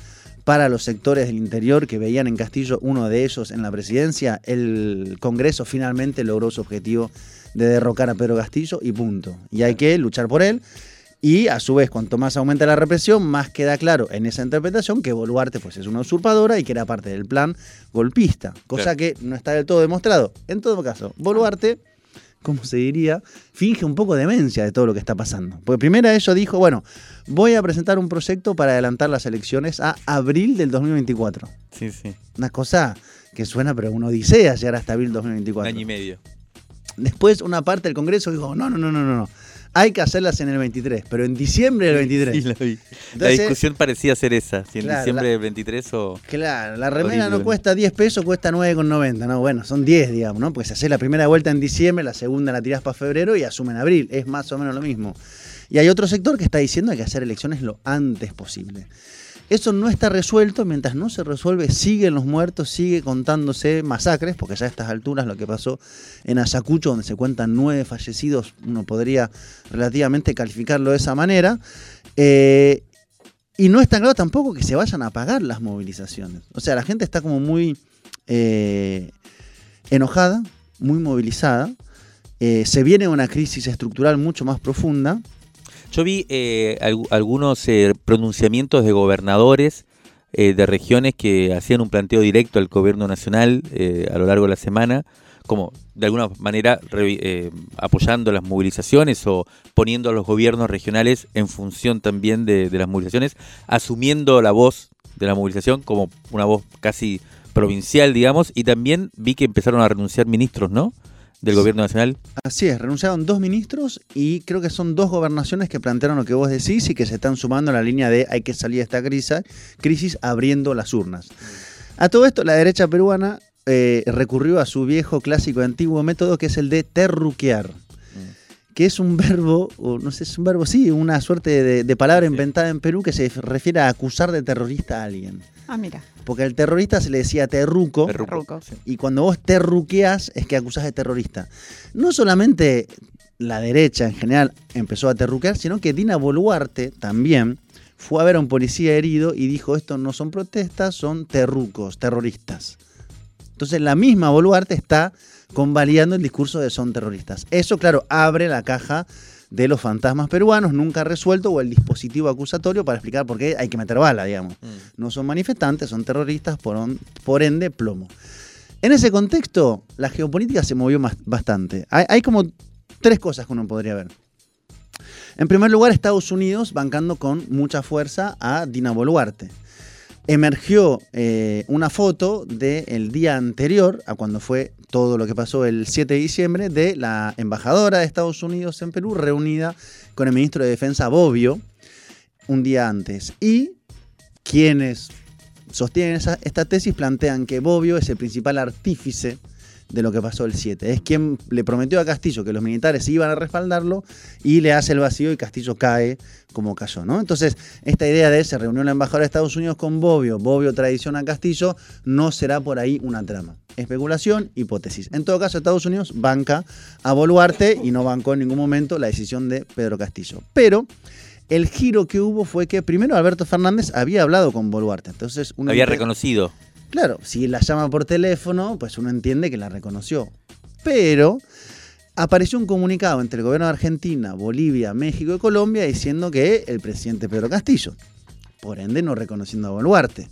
para 0.44 0.69
los 0.69 0.82
sectores 0.82 1.28
del 1.28 1.36
interior 1.36 1.86
que 1.86 1.98
veían 1.98 2.26
en 2.26 2.36
Castillo 2.36 2.78
uno 2.82 3.08
de 3.08 3.24
ellos 3.24 3.52
en 3.52 3.62
la 3.62 3.70
presidencia, 3.70 4.40
el 4.42 5.16
Congreso 5.20 5.64
finalmente 5.64 6.24
logró 6.24 6.50
su 6.50 6.60
objetivo 6.62 7.12
de 7.54 7.69
derrocar 7.69 8.08
a 8.10 8.14
Pedro 8.14 8.37
Castillo 8.37 8.78
y 8.82 8.93
punto. 8.93 9.37
Y 9.50 9.62
hay 9.62 9.75
que 9.75 9.96
luchar 9.99 10.28
por 10.28 10.43
él. 10.43 10.62
Y 11.25 11.46
a 11.46 11.60
su 11.60 11.76
vez, 11.76 11.88
cuanto 11.88 12.19
más 12.19 12.37
aumenta 12.37 12.66
la 12.66 12.75
represión, 12.75 13.22
más 13.25 13.49
queda 13.49 13.78
claro 13.78 14.08
en 14.10 14.26
esa 14.26 14.43
interpretación 14.43 15.02
que 15.02 15.12
Boluarte 15.12 15.60
pues, 15.60 15.76
es 15.76 15.87
una 15.87 16.00
usurpadora 16.00 16.58
y 16.58 16.64
que 16.64 16.72
era 16.72 16.84
parte 16.84 17.10
del 17.10 17.26
plan 17.26 17.56
golpista, 17.93 18.52
cosa 18.66 18.82
Claro. 18.82 18.96
que 18.96 19.14
no 19.20 19.37
está 19.37 19.52
del 19.52 19.64
todo 19.64 19.81
demostrado. 19.81 20.32
En 20.49 20.60
todo 20.60 20.82
caso, 20.82 21.14
Boluarte 21.16 21.78
como 22.43 22.64
se 22.64 22.76
diría, 22.76 23.22
finge 23.52 23.84
un 23.84 23.94
poco 23.94 24.16
demencia 24.16 24.64
de 24.64 24.72
todo 24.72 24.87
lo 24.87 24.94
que 24.94 24.98
está 24.98 25.14
pasando. 25.14 25.60
Porque 25.64 25.78
primero 25.78 26.10
ella 26.10 26.34
dijo, 26.34 26.58
bueno, 26.58 26.82
voy 27.28 27.55
a 27.55 27.62
presentar 27.62 28.00
un 28.00 28.08
proyecto 28.08 28.56
para 28.56 28.72
adelantar 28.72 29.08
las 29.10 29.26
elecciones 29.26 29.78
a 29.78 29.94
abril 30.06 30.56
del 30.56 30.72
2024. 30.72 31.48
Sí, 31.70 31.93
sí. 31.93 32.12
Una 32.37 32.50
cosa 32.50 32.96
que 33.32 33.46
suena, 33.46 33.76
pero 33.76 33.93
una 33.93 34.08
odisea 34.08 34.56
llegar 34.56 34.75
hasta 34.75 34.94
abril 34.94 35.10
del 35.10 35.19
Un 35.19 35.22
2024. 35.22 35.69
año 35.69 35.81
y 35.81 35.84
medio. 35.84 36.19
Después 36.96 37.40
una 37.42 37.62
parte 37.62 37.88
del 37.88 37.94
Congreso 37.94 38.30
dijo, 38.30 38.54
no, 38.54 38.68
no, 38.70 38.78
no, 38.78 38.92
no, 38.92 39.02
no, 39.04 39.16
no. 39.16 39.28
Hay 39.74 39.92
que 39.92 40.02
hacerlas 40.02 40.38
en 40.40 40.50
el 40.50 40.58
23, 40.58 41.04
pero 41.08 41.24
en 41.24 41.34
diciembre 41.34 41.86
del 41.86 41.96
23. 41.96 42.34
Sí, 42.34 42.42
la 42.42 42.54
vi. 42.54 42.78
La 43.18 43.28
discusión 43.28 43.74
parecía 43.74 44.14
ser 44.14 44.34
esa. 44.34 44.66
Si 44.70 44.80
en 44.80 44.84
Claro, 44.84 45.00
diciembre 45.00 45.24
la- 45.24 45.30
del 45.30 45.38
23 45.38 45.94
o... 45.94 46.20
Claro, 46.28 46.76
la 46.76 46.90
remera 46.90 47.31
no 47.31 47.43
cuesta 47.43 47.74
10 47.74 47.90
pesos, 47.93 48.22
cuesta 48.22 48.50
9,90. 48.52 49.26
No, 49.26 49.40
bueno, 49.40 49.64
son 49.64 49.86
10, 49.86 50.12
digamos, 50.12 50.40
¿no? 50.40 50.52
Pues 50.52 50.70
hacer 50.70 50.90
la 50.90 50.98
primera 50.98 51.26
vuelta 51.26 51.50
en 51.50 51.58
diciembre, 51.58 52.05
la 52.05 52.12
segunda 52.12 52.52
la 52.52 52.60
tirás 52.60 52.82
para 52.82 52.93
febrero 52.93 53.34
y 53.34 53.44
asumen 53.44 53.78
abril. 53.78 54.08
Es 54.10 54.26
más 54.26 54.52
o 54.52 54.58
menos 54.58 54.74
lo 54.74 54.82
mismo. 54.82 55.14
Y 55.70 55.78
hay 55.78 55.88
otro 55.88 56.06
sector 56.06 56.36
que 56.36 56.44
está 56.44 56.58
diciendo 56.58 56.90
que 56.90 56.93
hay 56.93 56.98
que 56.98 57.05
hacer 57.05 57.22
elecciones 57.22 57.62
lo 57.62 57.78
antes 57.84 58.34
posible. 58.34 58.86
Eso 59.52 59.74
no 59.74 59.90
está 59.90 60.08
resuelto, 60.08 60.64
mientras 60.64 60.94
no 60.94 61.10
se 61.10 61.22
resuelve, 61.24 61.70
siguen 61.70 62.14
los 62.14 62.24
muertos, 62.24 62.70
sigue 62.70 63.02
contándose 63.02 63.82
masacres, 63.82 64.34
porque 64.34 64.56
ya 64.56 64.64
a 64.64 64.68
estas 64.70 64.88
alturas 64.88 65.26
lo 65.26 65.36
que 65.36 65.46
pasó 65.46 65.78
en 66.24 66.38
Ayacucho, 66.38 66.88
donde 66.88 67.04
se 67.04 67.16
cuentan 67.16 67.54
nueve 67.54 67.84
fallecidos, 67.84 68.54
uno 68.66 68.84
podría 68.84 69.30
relativamente 69.70 70.34
calificarlo 70.34 70.92
de 70.92 70.96
esa 70.96 71.14
manera. 71.14 71.58
Eh, 72.16 72.82
y 73.58 73.68
no 73.68 73.82
es 73.82 73.90
tan 73.90 74.00
claro 74.00 74.14
tampoco 74.14 74.54
que 74.54 74.62
se 74.62 74.74
vayan 74.74 75.02
a 75.02 75.10
pagar 75.10 75.42
las 75.42 75.60
movilizaciones. 75.60 76.40
O 76.54 76.60
sea, 76.60 76.74
la 76.74 76.82
gente 76.82 77.04
está 77.04 77.20
como 77.20 77.38
muy 77.38 77.76
eh, 78.28 79.10
enojada, 79.90 80.42
muy 80.78 80.98
movilizada. 80.98 81.70
Eh, 82.40 82.64
se 82.64 82.82
viene 82.84 83.06
una 83.06 83.28
crisis 83.28 83.66
estructural 83.66 84.16
mucho 84.16 84.46
más 84.46 84.58
profunda. 84.60 85.20
Yo 85.93 86.05
vi 86.05 86.25
eh, 86.31 86.79
algu- 86.81 87.06
algunos 87.11 87.69
eh, 87.69 87.93
pronunciamientos 88.05 88.84
de 88.84 88.93
gobernadores 88.93 89.84
eh, 90.32 90.55
de 90.55 90.65
regiones 90.65 91.15
que 91.15 91.53
hacían 91.55 91.82
un 91.82 91.91
planteo 91.91 92.20
directo 92.20 92.58
al 92.58 92.69
gobierno 92.69 93.06
nacional 93.06 93.63
eh, 93.72 94.08
a 94.13 94.17
lo 94.19 94.25
largo 94.25 94.46
de 94.46 94.51
la 94.51 94.56
semana, 94.56 95.05
como 95.46 95.70
de 95.94 96.06
alguna 96.06 96.31
manera 96.39 96.81
eh, 96.93 97.51
apoyando 97.77 98.32
las 98.32 98.43
movilizaciones 98.43 99.27
o 99.27 99.44
poniendo 99.75 100.08
a 100.08 100.13
los 100.15 100.25
gobiernos 100.25 100.70
regionales 100.70 101.29
en 101.34 101.46
función 101.46 102.01
también 102.01 102.46
de 102.46 102.70
las 102.70 102.89
movilizaciones, 102.89 103.37
asumiendo 103.67 104.41
la 104.41 104.53
voz 104.53 104.89
de 105.17 105.27
la 105.27 105.34
movilización 105.34 105.82
como 105.82 106.08
una 106.31 106.46
voz 106.46 106.63
casi 106.81 107.20
provincial, 107.53 108.15
digamos, 108.15 108.51
y 108.55 108.65
también 108.65 109.11
vi 109.15 109.34
que 109.34 109.44
empezaron 109.44 109.82
a 109.82 109.89
renunciar 109.89 110.27
ministros, 110.27 110.70
¿no? 110.70 110.94
Del 111.43 111.56
gobierno 111.56 111.82
nacional. 111.82 112.17
Así 112.44 112.69
es, 112.69 112.81
renunciaron 112.81 113.27
dos 113.27 113.41
ministros 113.41 114.01
y 114.15 114.41
creo 114.43 114.61
que 114.61 114.70
son 114.70 114.94
dos 114.94 115.11
gobernaciones 115.11 115.69
que 115.69 115.81
plantearon 115.81 116.17
lo 116.17 116.25
que 116.25 116.34
vos 116.34 116.49
decís 116.49 116.89
y 116.89 116.94
que 116.94 117.05
se 117.05 117.17
están 117.17 117.37
sumando 117.37 117.72
a 117.72 117.75
la 117.75 117.82
línea 117.82 118.08
de 118.11 118.27
hay 118.31 118.43
que 118.43 118.55
salir 118.55 118.77
de 118.79 118.82
esta 118.84 119.03
crisis, 119.03 119.43
crisis 119.81 120.19
abriendo 120.22 120.72
las 120.75 120.94
urnas. 120.94 121.29
A 121.96 122.08
todo 122.08 122.27
esto, 122.27 122.44
la 122.44 122.55
derecha 122.55 122.87
peruana 122.87 123.41
eh, 123.67 124.05
recurrió 124.06 124.61
a 124.61 124.67
su 124.67 124.87
viejo 124.87 125.20
clásico 125.20 125.61
antiguo 125.63 126.03
método 126.05 126.39
que 126.39 126.46
es 126.46 126.56
el 126.56 126.69
de 126.70 126.84
terruquear. 126.84 127.70
que 128.75 128.87
es 128.87 128.99
un 129.01 129.17
verbo, 129.19 129.69
o 129.77 129.99
no 129.99 130.11
sé, 130.13 130.22
es 130.25 130.39
un 130.39 130.44
verbo, 130.44 130.65
sí, 130.65 130.91
una 130.91 131.20
suerte 131.20 131.63
de, 131.63 131.84
de 131.84 131.96
palabra 131.96 132.27
Sí. 132.27 132.32
inventada 132.32 132.69
en 132.70 132.81
Perú 132.81 133.03
que 133.03 133.13
se 133.13 133.29
refiere 133.29 133.81
a 133.81 133.89
acusar 133.89 134.32
de 134.32 134.43
terrorista 134.43 135.03
a 135.03 135.05
alguien. 135.05 135.43
Ah, 135.72 135.79
mira. 135.79 136.02
Porque 136.24 136.43
al 136.43 136.55
terrorista 136.55 137.00
se 137.00 137.08
le 137.08 137.17
decía 137.17 137.46
terruco, 137.46 138.06
sí. 138.60 138.74
y 138.84 138.98
cuando 138.98 139.22
vos 139.22 139.38
terruqueás 139.38 140.31
es 140.34 140.46
que 140.46 140.55
acusás 140.55 140.84
de 140.84 140.93
terrorista. 140.93 141.48
No 141.94 142.12
solamente 142.12 142.86
la 143.38 143.58
derecha 143.58 144.05
en 144.05 144.14
general 144.14 144.52
empezó 144.74 145.08
a 145.08 145.14
terruquear, 145.14 145.56
sino 145.56 145.81
que 145.81 145.94
Dina 145.94 146.17
Boluarte 146.17 146.91
también 146.91 147.58
fue 147.96 148.20
a 148.20 148.26
ver 148.26 148.36
a 148.36 148.41
un 148.41 148.48
policía 148.48 148.94
herido 148.98 149.32
y 149.34 149.46
dijo, 149.46 149.74
esto 149.74 149.96
no 149.96 150.12
son 150.12 150.31
protestas, 150.31 150.94
son 150.94 151.24
terrucos, 151.24 151.96
terroristas. 151.96 152.76
Entonces 153.52 153.81
la 153.81 153.94
misma 153.94 154.29
Boluarte 154.29 154.74
está 154.74 155.14
convalidando 155.55 156.17
el 156.17 156.22
discurso 156.22 156.60
de 156.60 156.69
son 156.69 156.93
terroristas. 156.93 157.46
Eso, 157.50 157.79
claro, 157.79 158.05
abre 158.10 158.46
la 158.46 158.62
caja 158.62 159.06
de 159.54 159.68
los 159.68 159.80
fantasmas 159.82 160.28
peruanos 160.30 160.72
nunca 160.72 161.04
resuelto 161.04 161.50
o 161.50 161.60
el 161.60 161.68
dispositivo 161.68 162.30
acusatorio 162.30 162.86
para 162.86 162.96
explicar 162.96 163.26
por 163.26 163.36
qué 163.36 163.54
hay 163.58 163.68
que 163.68 163.76
meter 163.76 163.98
bala, 163.98 164.24
digamos. 164.24 164.54
Mm. 164.62 164.66
No 165.02 165.10
son 165.10 165.26
manifestantes, 165.26 165.90
son 165.90 166.04
terroristas, 166.04 166.56
por, 166.56 166.76
on- 166.76 166.98
por 167.22 167.42
ende, 167.42 167.70
plomo. 167.70 168.08
En 168.80 168.92
ese 168.92 169.10
contexto, 169.10 169.84
la 169.98 170.08
geopolítica 170.08 170.62
se 170.62 170.74
movió 170.74 170.98
más- 170.98 171.16
bastante. 171.26 171.86
Hay, 171.90 172.06
hay 172.08 172.22
como 172.22 172.44
tres 173.02 173.18
cosas 173.18 173.46
que 173.46 173.52
uno 173.52 173.66
podría 173.66 173.94
ver. 173.94 174.08
En 175.36 175.48
primer 175.48 175.70
lugar, 175.70 175.92
Estados 175.92 176.32
Unidos 176.32 176.72
bancando 176.72 177.16
con 177.16 177.44
mucha 177.50 177.82
fuerza 177.82 178.36
a 178.40 178.64
Dina 178.66 178.90
Boluarte. 178.90 179.50
Emergió 180.26 181.00
eh, 181.12 181.64
una 181.67 181.91
foto 181.91 182.44
del 182.46 183.10
día 183.10 183.36
anterior 183.36 184.02
a 184.06 184.14
cuando 184.14 184.38
fue 184.38 184.72
todo 184.91 185.19
lo 185.19 185.26
que 185.26 185.34
pasó 185.34 185.64
el 185.64 185.86
7 185.86 186.14
de 186.14 186.20
diciembre 186.20 186.69
de 186.69 186.94
la 186.94 187.34
embajadora 187.38 187.98
de 187.98 188.05
Estados 188.05 188.43
Unidos 188.43 188.81
en 188.82 188.93
Perú 188.93 189.14
reunida 189.14 189.74
con 190.14 190.29
el 190.29 190.34
ministro 190.34 190.62
de 190.62 190.70
Defensa 190.70 191.08
Bobbio 191.08 191.60
un 192.46 192.62
día 192.62 192.88
antes. 192.88 193.32
Y 193.41 193.72
quienes 194.43 195.08
sostienen 195.72 196.20
esta 196.43 196.64
tesis 196.67 196.94
plantean 196.94 197.46
que 197.46 197.60
Bobbio 197.60 197.96
es 197.96 198.08
el 198.08 198.17
principal 198.17 198.58
artífice 198.58 199.38
de 199.93 200.03
lo 200.03 200.11
que 200.11 200.20
pasó 200.20 200.44
el 200.44 200.55
7. 200.55 200.91
Es 200.91 201.01
quien 201.03 201.39
le 201.51 201.65
prometió 201.65 202.01
a 202.01 202.05
Castillo 202.05 202.44
que 202.44 202.53
los 202.53 202.63
militares 202.63 203.08
iban 203.08 203.31
a 203.31 203.34
respaldarlo 203.34 204.05
y 204.43 204.61
le 204.61 204.72
hace 204.72 204.93
el 204.93 204.99
vacío 204.99 205.31
y 205.31 205.37
Castillo 205.37 205.77
cae 205.77 206.19
como 206.53 206.75
cayó, 206.75 207.05
¿no? 207.05 207.20
Entonces, 207.20 207.56
esta 207.82 208.06
idea 208.06 208.31
de 208.31 208.44
se 208.44 208.58
reunió 208.58 208.84
la 208.84 208.91
embajadora 208.91 209.20
de 209.20 209.27
Estados 209.27 209.56
Unidos 209.56 209.77
con 209.77 210.01
Bobbio, 210.01 210.39
Bobbio 210.39 210.75
traiciona 210.75 211.20
a 211.20 211.25
Castillo, 211.25 211.77
no 212.05 212.32
será 212.32 212.61
por 212.61 212.79
ahí 212.79 213.01
una 213.03 213.22
trama. 213.22 213.56
Especulación, 213.77 214.51
hipótesis. 214.55 215.08
En 215.13 215.25
todo 215.25 215.39
caso, 215.39 215.58
Estados 215.58 215.87
Unidos 215.87 216.13
banca 216.15 216.65
a 217.03 217.13
Boluarte 217.13 217.81
y 217.82 217.91
no 217.91 218.05
bancó 218.05 218.34
en 218.34 218.41
ningún 218.41 218.58
momento 218.58 218.99
la 218.99 219.06
decisión 219.06 219.49
de 219.49 219.65
Pedro 219.65 219.96
Castillo. 219.96 220.43
Pero 220.53 220.87
el 221.49 221.69
giro 221.69 222.06
que 222.06 222.20
hubo 222.20 222.44
fue 222.44 222.67
que 222.67 222.82
primero 222.82 223.17
Alberto 223.17 223.46
Fernández 223.46 223.93
había 223.94 224.22
hablado 224.22 224.53
con 224.53 224.70
Boluarte. 224.70 225.11
Entonces, 225.11 225.55
uno 225.56 225.70
Había 225.70 225.87
reconocido. 225.87 226.53
Claro, 226.93 227.19
si 227.22 227.49
la 227.49 227.61
llama 227.61 227.89
por 227.89 228.05
teléfono, 228.05 228.77
pues 228.79 228.99
uno 228.99 229.08
entiende 229.08 229.51
que 229.51 229.56
la 229.56 229.70
reconoció. 229.70 230.29
Pero 230.84 231.39
apareció 232.17 232.58
un 232.58 232.67
comunicado 232.67 233.22
entre 233.22 233.39
el 233.39 233.44
gobierno 233.44 233.65
de 233.65 233.72
Argentina, 233.72 234.34
Bolivia, 234.34 234.93
México 234.93 235.34
y 235.34 235.39
Colombia 235.39 235.84
diciendo 235.84 236.31
que 236.31 236.65
el 236.67 236.81
presidente 236.81 237.31
Pedro 237.31 237.49
Castillo, 237.49 237.96
por 238.61 238.79
ende 238.79 239.01
no 239.01 239.15
reconociendo 239.15 239.69
a 239.69 239.70
Boluarte. 239.70 240.29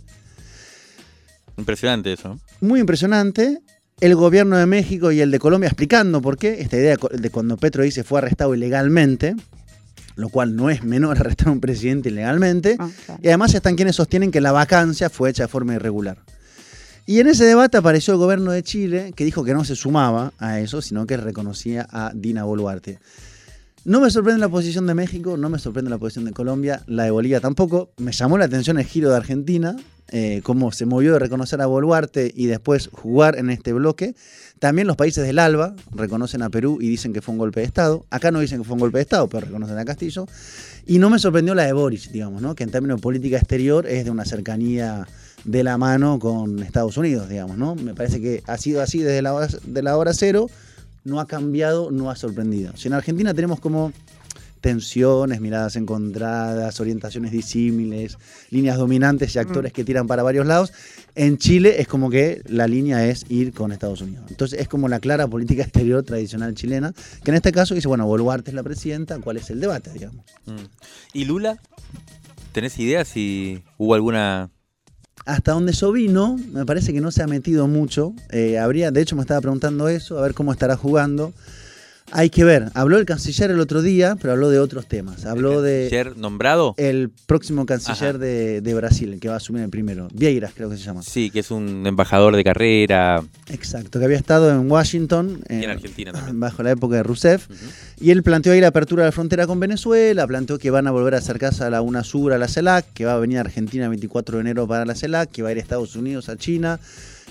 Impresionante 1.57 2.13
eso. 2.13 2.39
Muy 2.59 2.79
impresionante. 2.79 3.59
El 3.99 4.13
gobierno 4.13 4.55
de 4.55 4.67
México 4.67 5.11
y 5.11 5.19
el 5.19 5.31
de 5.31 5.39
Colombia 5.39 5.67
explicando 5.67 6.21
por 6.21 6.37
qué 6.37 6.61
esta 6.61 6.77
idea 6.77 6.95
de 7.11 7.29
cuando 7.31 7.57
Petro 7.57 7.81
dice 7.81 8.03
fue 8.03 8.19
arrestado 8.19 8.53
ilegalmente, 8.53 9.35
lo 10.15 10.29
cual 10.29 10.55
no 10.55 10.69
es 10.69 10.83
menor 10.83 11.17
arrestar 11.19 11.47
a 11.47 11.51
un 11.53 11.59
presidente 11.59 12.09
ilegalmente. 12.09 12.75
Ah. 12.77 12.87
Y 13.19 13.29
además 13.29 13.51
están 13.55 13.75
quienes 13.75 13.95
sostienen 13.95 14.29
que 14.29 14.41
la 14.41 14.51
vacancia 14.51 15.09
fue 15.09 15.31
hecha 15.31 15.45
de 15.45 15.47
forma 15.47 15.73
irregular. 15.73 16.19
Y 17.05 17.19
en 17.19 17.27
ese 17.27 17.45
debate 17.45 17.77
apareció 17.77 18.13
el 18.13 18.19
gobierno 18.19 18.51
de 18.51 18.63
Chile, 18.63 19.13
que 19.15 19.25
dijo 19.25 19.43
que 19.43 19.53
no 19.53 19.65
se 19.65 19.75
sumaba 19.75 20.33
a 20.37 20.59
eso, 20.59 20.81
sino 20.81 21.05
que 21.07 21.17
reconocía 21.17 21.87
a 21.89 22.11
Dina 22.13 22.43
Boluarte. 22.43 22.99
No 23.83 23.99
me 23.99 24.11
sorprende 24.11 24.39
la 24.39 24.49
posición 24.49 24.85
de 24.85 24.93
México, 24.93 25.37
no 25.37 25.49
me 25.49 25.57
sorprende 25.57 25.89
la 25.89 25.97
posición 25.97 26.25
de 26.25 26.33
Colombia, 26.33 26.83
la 26.85 27.05
de 27.05 27.11
Bolivia 27.11 27.39
tampoco. 27.39 27.89
Me 27.97 28.11
llamó 28.11 28.37
la 28.37 28.45
atención 28.45 28.77
el 28.77 28.85
giro 28.85 29.09
de 29.09 29.17
Argentina, 29.17 29.75
eh, 30.09 30.41
cómo 30.43 30.71
se 30.71 30.85
movió 30.85 31.13
de 31.13 31.19
reconocer 31.19 31.61
a 31.61 31.65
Boluarte 31.65 32.31
y 32.35 32.45
después 32.45 32.89
jugar 32.91 33.39
en 33.39 33.49
este 33.49 33.73
bloque. 33.73 34.13
También 34.59 34.85
los 34.85 34.97
países 34.97 35.25
del 35.25 35.39
ALBA 35.39 35.75
reconocen 35.95 36.43
a 36.43 36.51
Perú 36.51 36.77
y 36.79 36.89
dicen 36.89 37.11
que 37.11 37.23
fue 37.23 37.31
un 37.33 37.39
golpe 37.39 37.61
de 37.61 37.65
Estado. 37.65 38.05
Acá 38.11 38.29
no 38.29 38.39
dicen 38.39 38.59
que 38.59 38.65
fue 38.65 38.75
un 38.75 38.81
golpe 38.81 38.99
de 38.99 39.01
Estado, 39.01 39.27
pero 39.27 39.47
reconocen 39.47 39.79
a 39.79 39.85
Castillo. 39.85 40.27
Y 40.85 40.99
no 40.99 41.09
me 41.09 41.17
sorprendió 41.17 41.55
la 41.55 41.63
de 41.63 41.73
Boris, 41.73 42.11
digamos, 42.11 42.53
que 42.53 42.63
en 42.63 42.69
términos 42.69 42.97
de 42.97 43.01
política 43.01 43.37
exterior 43.37 43.87
es 43.87 44.05
de 44.05 44.11
una 44.11 44.25
cercanía 44.25 45.07
de 45.43 45.63
la 45.63 45.77
mano 45.77 46.19
con 46.19 46.59
Estados 46.59 46.97
Unidos, 46.97 47.29
digamos, 47.29 47.57
¿no? 47.57 47.75
Me 47.75 47.93
parece 47.93 48.21
que 48.21 48.43
ha 48.47 48.57
sido 48.57 48.81
así 48.81 48.99
desde 48.99 49.21
la 49.21 49.33
hora, 49.33 49.47
de 49.47 49.83
la 49.83 49.97
hora 49.97 50.13
cero, 50.13 50.47
no 51.03 51.19
ha 51.19 51.27
cambiado, 51.27 51.91
no 51.91 52.09
ha 52.09 52.15
sorprendido. 52.15 52.75
Si 52.77 52.87
en 52.87 52.93
Argentina 52.93 53.33
tenemos 53.33 53.59
como 53.59 53.91
tensiones, 54.61 55.41
miradas 55.41 55.75
encontradas, 55.75 56.79
orientaciones 56.79 57.31
disímiles, 57.31 58.17
líneas 58.51 58.77
dominantes 58.77 59.35
y 59.35 59.39
actores 59.39 59.73
que 59.73 59.83
tiran 59.83 60.05
para 60.05 60.21
varios 60.21 60.45
lados, 60.45 60.71
en 61.15 61.37
Chile 61.37 61.81
es 61.81 61.87
como 61.87 62.11
que 62.11 62.41
la 62.45 62.67
línea 62.67 63.07
es 63.07 63.25
ir 63.29 63.53
con 63.53 63.71
Estados 63.71 64.01
Unidos. 64.01 64.25
Entonces 64.29 64.59
es 64.59 64.67
como 64.67 64.87
la 64.87 64.99
clara 64.99 65.27
política 65.27 65.63
exterior 65.63 66.03
tradicional 66.03 66.53
chilena, 66.53 66.93
que 67.23 67.31
en 67.31 67.35
este 67.35 67.51
caso 67.51 67.73
dice, 67.73 67.87
bueno, 67.87 68.05
Boluarte 68.05 68.51
es 68.51 68.55
la 68.55 68.63
presidenta, 68.63 69.17
¿cuál 69.19 69.37
es 69.37 69.49
el 69.49 69.59
debate, 69.59 69.91
digamos? 69.91 70.23
Mm. 70.45 70.65
¿Y 71.13 71.25
Lula? 71.25 71.59
¿Tenés 72.51 72.77
idea 72.77 73.03
si 73.03 73.63
hubo 73.77 73.95
alguna 73.95 74.51
Hasta 75.25 75.51
donde 75.51 75.73
yo 75.73 75.91
vi, 75.91 76.07
no, 76.07 76.37
me 76.51 76.65
parece 76.65 76.93
que 76.93 77.01
no 77.01 77.11
se 77.11 77.21
ha 77.23 77.27
metido 77.27 77.67
mucho. 77.67 78.13
Eh, 78.31 78.57
habría, 78.57 78.91
de 78.91 79.01
hecho, 79.01 79.15
me 79.15 79.21
estaba 79.21 79.41
preguntando 79.41 79.87
eso, 79.87 80.17
a 80.17 80.21
ver 80.21 80.33
cómo 80.33 80.51
estará 80.51 80.75
jugando. 80.75 81.33
Hay 82.11 82.29
que 82.29 82.43
ver. 82.43 82.69
Habló 82.73 82.97
el 82.97 83.05
canciller 83.05 83.51
el 83.51 83.59
otro 83.59 83.81
día, 83.81 84.17
pero 84.21 84.33
habló 84.33 84.49
de 84.49 84.59
otros 84.59 84.85
temas. 84.87 85.25
Habló 85.25 85.61
de 85.61 85.87
canciller 85.89 86.17
nombrado? 86.17 86.75
el 86.77 87.09
próximo 87.25 87.65
canciller 87.65 88.17
de, 88.17 88.61
de 88.61 88.73
Brasil, 88.73 89.13
el 89.13 89.19
que 89.19 89.27
va 89.27 89.35
a 89.35 89.37
asumir 89.37 89.63
el 89.63 89.69
primero. 89.69 90.07
Vieiras, 90.13 90.51
creo 90.55 90.69
que 90.69 90.77
se 90.77 90.83
llama. 90.83 91.01
Sí, 91.03 91.29
que 91.29 91.39
es 91.39 91.51
un 91.51 91.85
embajador 91.87 92.35
de 92.35 92.43
carrera. 92.43 93.23
Exacto, 93.49 93.99
que 93.99 94.05
había 94.05 94.17
estado 94.17 94.51
en 94.51 94.69
Washington, 94.69 95.41
Y 95.49 95.53
eh, 95.53 95.63
en 95.63 95.69
Argentina 95.69 96.11
también. 96.11 96.39
bajo 96.39 96.63
la 96.63 96.71
época 96.71 96.97
de 96.97 97.03
Rousseff. 97.03 97.47
Y 97.99 98.11
él 98.11 98.23
planteó 98.23 98.53
ahí 98.53 98.61
la 98.61 98.67
apertura 98.67 99.03
de 99.03 99.09
la 99.09 99.11
frontera 99.11 99.47
con 99.47 99.59
Venezuela, 99.59 100.25
planteó 100.27 100.57
que 100.57 100.71
van 100.71 100.87
a 100.87 100.91
volver 100.91 101.15
a 101.15 101.17
acercarse 101.19 101.63
a 101.63 101.69
la 101.69 101.81
UNASUR, 101.81 102.33
a 102.33 102.37
la 102.37 102.47
CELAC, 102.47 102.93
que 102.93 103.05
va 103.05 103.13
a 103.13 103.19
venir 103.19 103.37
a 103.37 103.41
Argentina 103.41 103.83
el 103.85 103.89
24 103.91 104.37
de 104.37 104.41
enero 104.41 104.67
para 104.67 104.85
la 104.85 104.95
CELAC, 104.95 105.29
que 105.31 105.43
va 105.43 105.49
a 105.49 105.51
ir 105.51 105.57
a 105.59 105.61
Estados 105.61 105.95
Unidos, 105.95 106.27
a 106.29 106.35
China, 106.37 106.79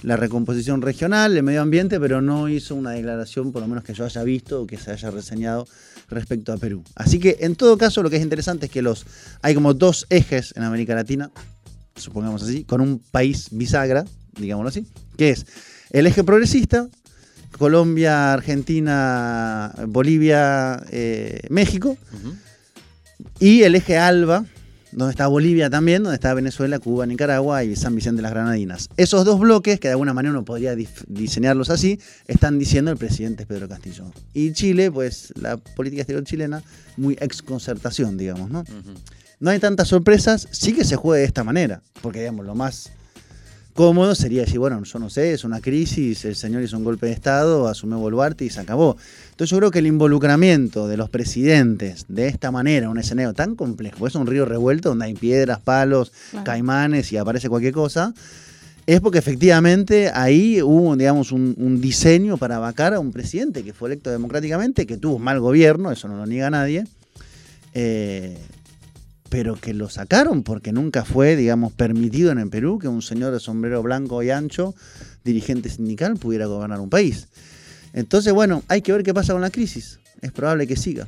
la 0.03 0.17
recomposición 0.17 0.83
regional, 0.83 1.37
el 1.37 1.43
medio 1.43 1.63
ambiente, 1.63 2.01
pero 2.01 2.23
no 2.23 2.49
hizo 2.49 2.75
una 2.75 2.93
declaración, 2.93 3.53
por 3.53 3.63
lo 3.63 3.69
menos 3.69 3.85
que 3.85 3.95
yo 3.95 4.05
haya 4.05 4.23
visto 4.23 4.63
o 4.63 4.67
que 4.67 4.79
se 4.79 4.91
haya 4.91 5.11
reseñado 5.11 5.67
respecto 6.09 6.53
a 6.53 6.57
Perú. 6.57 6.83
Así 6.95 7.19
que 7.19 7.39
en 7.41 7.57
todo 7.57 7.77
caso 7.79 8.03
lo 8.03 8.11
que 8.11 8.17
es 8.17 8.23
interesante 8.23 8.67
es 8.67 8.73
que 8.73 8.83
los 8.83 9.07
hay 9.43 9.55
como 9.55 9.75
dos 9.75 10.07
ejes 10.11 10.55
en 10.57 10.63
América 10.63 10.95
Latina, 10.95 11.31
supongamos 11.97 12.43
así, 12.43 12.65
con 12.65 12.81
un 12.81 12.99
país 12.99 13.49
bisagra, 13.51 14.05
digámoslo 14.39 14.69
así, 14.69 14.87
que 15.17 15.31
es 15.31 15.47
el 15.91 16.07
eje 16.07 16.25
progresista, 16.25 16.89
Colombia, 17.59 18.33
Argentina, 18.33 19.75
Bolivia, 19.89 20.83
eh, 20.91 21.41
México, 21.51 21.97
y 23.39 23.63
el 23.63 23.75
eje 23.75 23.99
ALBA, 23.99 24.47
donde 24.93 25.13
está 25.13 25.27
Bolivia 25.27 25.71
también, 25.71 26.03
donde 26.03 26.17
está 26.17 26.35
Venezuela, 26.35 26.79
Cuba, 26.79 27.07
Nicaragua 27.07 27.65
y 27.65 27.77
San 27.77 27.95
Vicente 27.95 28.17
de 28.17 28.23
las 28.23 28.33
Granadinas. 28.33 28.89
Esos 28.97 29.25
dos 29.25 29.39
bloques, 29.41 29.79
que 29.81 29.89
de 29.89 29.93
alguna 29.93 30.15
manera 30.15 30.33
uno 30.33 30.45
podría 30.45 30.75
diseñarlos 31.07 31.71
así, 31.71 32.01
están 32.27 32.59
diciendo 32.59 32.91
el 32.91 32.97
presidente 32.97 33.47
Pedro 33.47 33.69
Castillo. 33.69 34.05
Y 34.35 34.53
Chile, 34.53 34.91
pues 34.91 35.33
la 35.37 35.57
política 35.57 36.03
exterior 36.03 36.25
chilena, 36.25 36.63
muy 36.97 37.17
ex 37.21 37.43
concertación, 37.43 38.17
digamos, 38.17 38.51
¿no? 38.51 38.65
No 39.39 39.51
hay 39.51 39.59
tantas 39.59 39.89
sorpresas, 39.89 40.49
sí 40.51 40.73
que 40.75 40.85
se 40.85 40.97
juegue 40.97 41.21
de 41.21 41.27
esta 41.27 41.45
manera, 41.45 41.83
porque 42.03 42.21
digamos, 42.21 42.45
lo 42.45 42.55
más 42.55 42.91
cómodo 43.75 44.15
sería 44.15 44.43
decir, 44.43 44.59
bueno, 44.59 44.83
yo 44.83 44.99
no 44.99 45.09
sé, 45.11 45.33
es 45.33 45.45
una 45.45 45.61
crisis, 45.61 46.25
el 46.25 46.37
señor 46.37 46.63
hizo 46.63 46.77
un 46.77 46.85
golpe 46.85 47.07
de 47.07 47.13
Estado, 47.13 47.69
asumió 47.69 47.99
Boluarte 47.99 48.45
y 48.45 48.51
se 48.51 48.61
acabó. 48.61 48.97
Entonces 49.31 49.51
yo 49.51 49.59
creo 49.59 49.71
que 49.71 49.79
el 49.79 49.87
involucramiento 49.87 50.87
de 50.89 50.97
los 50.97 51.09
presidentes 51.11 52.05
de 52.09 52.29
esta 52.29 52.51
manera, 52.51 52.91
un 52.91 52.99
escenario 52.99 53.33
tan 53.33 53.55
complejo, 53.57 54.07
es 54.07 54.15
un 54.15 54.27
río 54.27 54.45
revuelto 54.45 54.91
donde 54.91 55.07
hay 55.07 55.15
piedras, 55.15 55.61
palos, 55.61 56.13
Claro. 56.31 56.45
caimanes 56.45 57.13
y 57.13 57.17
aparece 57.17 57.49
cualquier 57.49 57.73
cosa, 57.73 58.13
es 58.87 59.01
porque 59.01 59.19
efectivamente 59.19 60.11
ahí 60.13 60.61
hubo, 60.63 60.97
digamos, 60.97 61.31
un, 61.33 61.55
un 61.59 61.81
diseño 61.81 62.37
para 62.39 62.59
vacar 62.59 62.93
a 62.95 62.99
un 63.01 63.13
presidente 63.13 63.63
que 63.63 63.73
fue 63.73 63.89
electo 63.91 64.11
democráticamente, 64.11 64.87
que 64.87 64.97
tuvo 64.97 65.17
un 65.17 65.23
mal 65.23 65.39
gobierno, 65.39 65.93
eso 65.93 66.09
no 66.09 66.17
lo 66.17 66.27
niega 66.27 66.51
nadie, 66.51 66.85
eh, 67.73 68.37
pero 69.31 69.55
que 69.55 69.73
lo 69.73 69.89
sacaron 69.89 70.43
porque 70.43 70.73
nunca 70.73 71.05
fue, 71.05 71.37
digamos, 71.37 71.73
permitido 71.73 72.33
en 72.33 72.39
el 72.39 72.51
Perú 72.51 72.79
que 72.79 72.89
un 72.89 73.01
señor 73.01 73.33
de 73.33 73.41
sombrero 73.41 73.83
blanco 73.83 74.23
y 74.23 74.31
ancho, 74.31 74.75
dirigente 75.25 75.71
sindical, 75.71 76.17
pudiera 76.17 76.47
gobernar 76.47 76.81
un 76.81 76.91
país. 76.91 77.29
Entonces, 77.93 78.33
bueno, 78.33 78.63
hay 78.69 78.83
que 78.83 78.93
ver 78.93 79.05
qué 79.05 79.15
pasa 79.15 79.33
con 79.33 79.41
la 79.41 79.51
crisis. 79.51 80.01
es 80.21 80.33
probable 80.33 80.67
que 80.67 80.77
siga. 80.77 81.07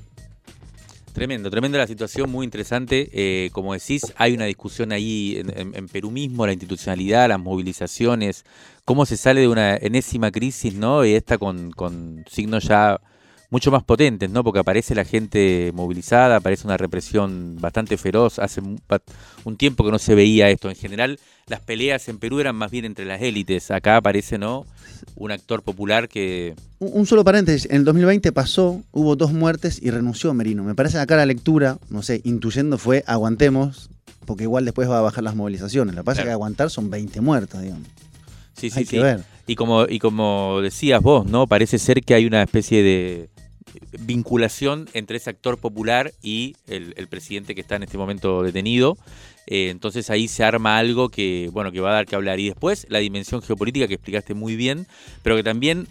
Tremendo, 1.13 1.51
tremenda 1.51 1.77
la 1.79 1.87
situación, 1.87 2.31
muy 2.31 2.45
interesante. 2.45 3.11
Eh, 3.13 3.51
como 3.51 3.75
decís, 3.75 4.03
hay 4.17 4.33
una 4.33 4.47
discusión 4.47 4.93
ahí 4.93 5.43
en, 5.45 5.89
Perú 5.89 6.11
mismo, 6.11 6.47
la 6.47 6.53
institucionalidad, 6.53 7.29
las 7.29 7.41
movilizaciones, 7.41 8.45
cómo 8.85 9.05
se 9.05 9.17
sale 9.17 9.43
de 9.43 9.49
una 9.49 9.77
enésima 9.77 10.31
crisis, 10.31 10.75
¿no? 10.75 11.05
Y 11.05 11.13
esta 11.13 11.37
con 11.37 12.25
signos 12.31 12.65
ya 12.65 12.99
mucho 13.53 13.71
más 13.71 13.85
potentes, 13.85 14.31
¿no? 14.31 14.43
Porque 14.43 14.61
aparece 14.61 14.95
la 14.95 15.05
gente 15.05 15.73
movilizada, 15.75 16.37
aparece 16.37 16.67
una 16.67 16.79
represión 16.79 17.59
bastante 17.61 17.99
feroz. 17.99 18.39
Hace 18.39 18.63
un 18.63 19.57
tiempo 19.59 19.85
que 19.85 19.91
no 19.91 19.99
se 19.99 20.15
veía 20.15 20.49
esto. 20.49 20.71
En 20.71 20.75
general, 20.75 21.21
las 21.49 21.61
peleas 21.61 22.09
en 22.09 22.19
Perú 22.19 22.41
eran 22.41 22.57
más 22.57 22.71
bien 22.71 22.87
entre 22.87 23.05
las 23.05 23.21
élites. 23.21 23.71
Acá 23.71 23.99
aparece, 23.99 24.39
¿no? 24.39 24.65
Un 25.17 25.33
actor 25.33 25.63
popular 25.63 26.09
que... 26.09 26.55
Un, 26.79 27.05
solo 27.05 27.25
paréntesis. 27.25 27.69
En 27.71 27.77
el 27.77 27.85
2020 27.85 28.33
pasó, 28.33 28.83
hubo 28.91 29.17
dos 29.17 29.35
muertes 29.35 29.83
y 29.83 29.91
renunció 29.91 30.33
Merino. 30.33 30.65
Me 30.65 30.75
parece 30.75 30.99
acá 30.99 31.17
la 31.17 31.27
lectura, 31.27 31.77
no 31.91 32.01
sé, 32.01 32.23
intuyendo 32.25 32.79
fue 32.79 33.05
aguantemos, 33.07 33.91
porque 34.25 34.45
igual 34.45 34.65
después 34.65 34.89
va 34.89 35.01
a 35.01 35.03
bajar 35.03 35.25
las 35.25 35.37
movilizaciones. 35.37 35.95
Lo 35.95 36.01
que 36.01 36.07
pasa 36.07 36.23
es 36.23 36.27
que 36.29 36.33
aguantar 36.33 36.71
son 36.71 36.89
20 36.89 37.21
muertos, 37.21 37.61
digamos. 37.61 37.87
Sí, 38.55 38.71
sí, 38.71 38.87
sí. 38.87 38.99
Y 39.47 39.57
como, 39.57 39.85
y 39.87 39.99
como 39.99 40.61
decías 40.63 41.03
vos, 41.03 41.27
¿no? 41.27 41.47
Parece 41.47 41.79
ser 41.79 42.03
que 42.03 42.15
hay 42.15 42.25
una 42.25 42.43
especie 42.43 42.83
de 42.83 43.29
vinculación 44.01 44.89
entre 44.93 45.17
ese 45.17 45.31
actor 45.31 45.59
popular 45.59 46.13
y 46.23 46.57
el, 46.67 47.09
presidente 47.09 47.55
que 47.55 47.61
está 47.61 47.77
en 47.77 47.85
este 47.85 47.99
momento 47.99 48.43
detenido. 48.43 48.97
Eh, 49.47 49.71
entonces 49.71 50.09
ahí 50.11 50.29
se 50.29 50.45
arma 50.45 50.79
algo 50.79 51.09
que, 51.09 51.51
bueno, 51.53 51.73
que 51.73 51.81
va 51.81 51.91
a 51.91 51.95
dar 51.95 52.07
que 52.07 52.15
hablar. 52.15 52.41
Y 52.41 52.47
después 52.47 52.87
la 52.89 52.99
dimensión 52.99 53.43
geopolítica 53.43 53.89
que 53.89 53.95
explicaste 53.95 54.35
muy 54.35 54.57
bien, 54.57 54.87
pero 55.23 55.37
que 55.37 55.43
también 55.43 55.87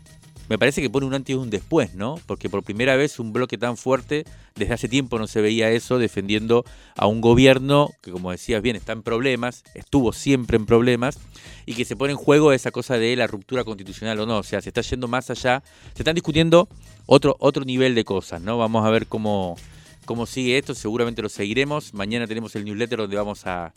me 0.51 0.59
parece 0.59 0.81
que 0.81 0.89
pone 0.89 1.05
un 1.05 1.13
antes 1.13 1.33
y 1.33 1.37
un 1.37 1.49
después, 1.49 1.95
¿no? 1.95 2.19
Porque 2.25 2.49
por 2.49 2.61
primera 2.61 2.97
vez 2.97 3.19
un 3.19 3.31
bloque 3.31 3.57
tan 3.57 3.77
fuerte, 3.77 4.25
desde 4.53 4.73
hace 4.73 4.89
tiempo 4.89 5.17
no 5.17 5.25
se 5.25 5.39
veía 5.39 5.71
eso, 5.71 5.97
defendiendo 5.97 6.65
a 6.97 7.07
un 7.07 7.21
gobierno 7.21 7.89
que, 8.01 8.11
como 8.11 8.31
decías 8.31 8.61
bien, 8.61 8.75
está 8.75 8.91
en 8.91 9.01
problemas, 9.01 9.63
estuvo 9.75 10.11
siempre 10.11 10.57
en 10.57 10.65
problemas, 10.65 11.19
y 11.65 11.73
que 11.73 11.85
se 11.85 11.95
pone 11.95 12.11
en 12.11 12.17
juego 12.17 12.51
esa 12.51 12.69
cosa 12.71 12.97
de 12.97 13.15
la 13.15 13.27
ruptura 13.27 13.63
constitucional 13.63 14.19
o 14.19 14.25
no. 14.25 14.39
O 14.39 14.43
sea, 14.43 14.61
se 14.61 14.71
está 14.71 14.81
yendo 14.81 15.07
más 15.07 15.29
allá, 15.29 15.63
se 15.93 16.01
están 16.01 16.15
discutiendo 16.15 16.67
otro, 17.05 17.37
otro 17.39 17.63
nivel 17.63 17.95
de 17.95 18.03
cosas, 18.03 18.41
¿no? 18.41 18.57
Vamos 18.57 18.85
a 18.85 18.89
ver 18.89 19.07
cómo, 19.07 19.55
cómo 20.03 20.25
sigue 20.25 20.57
esto, 20.57 20.75
seguramente 20.75 21.21
lo 21.21 21.29
seguiremos. 21.29 21.93
Mañana 21.93 22.27
tenemos 22.27 22.53
el 22.57 22.65
newsletter 22.65 22.99
donde 22.99 23.15
vamos 23.15 23.47
a, 23.47 23.71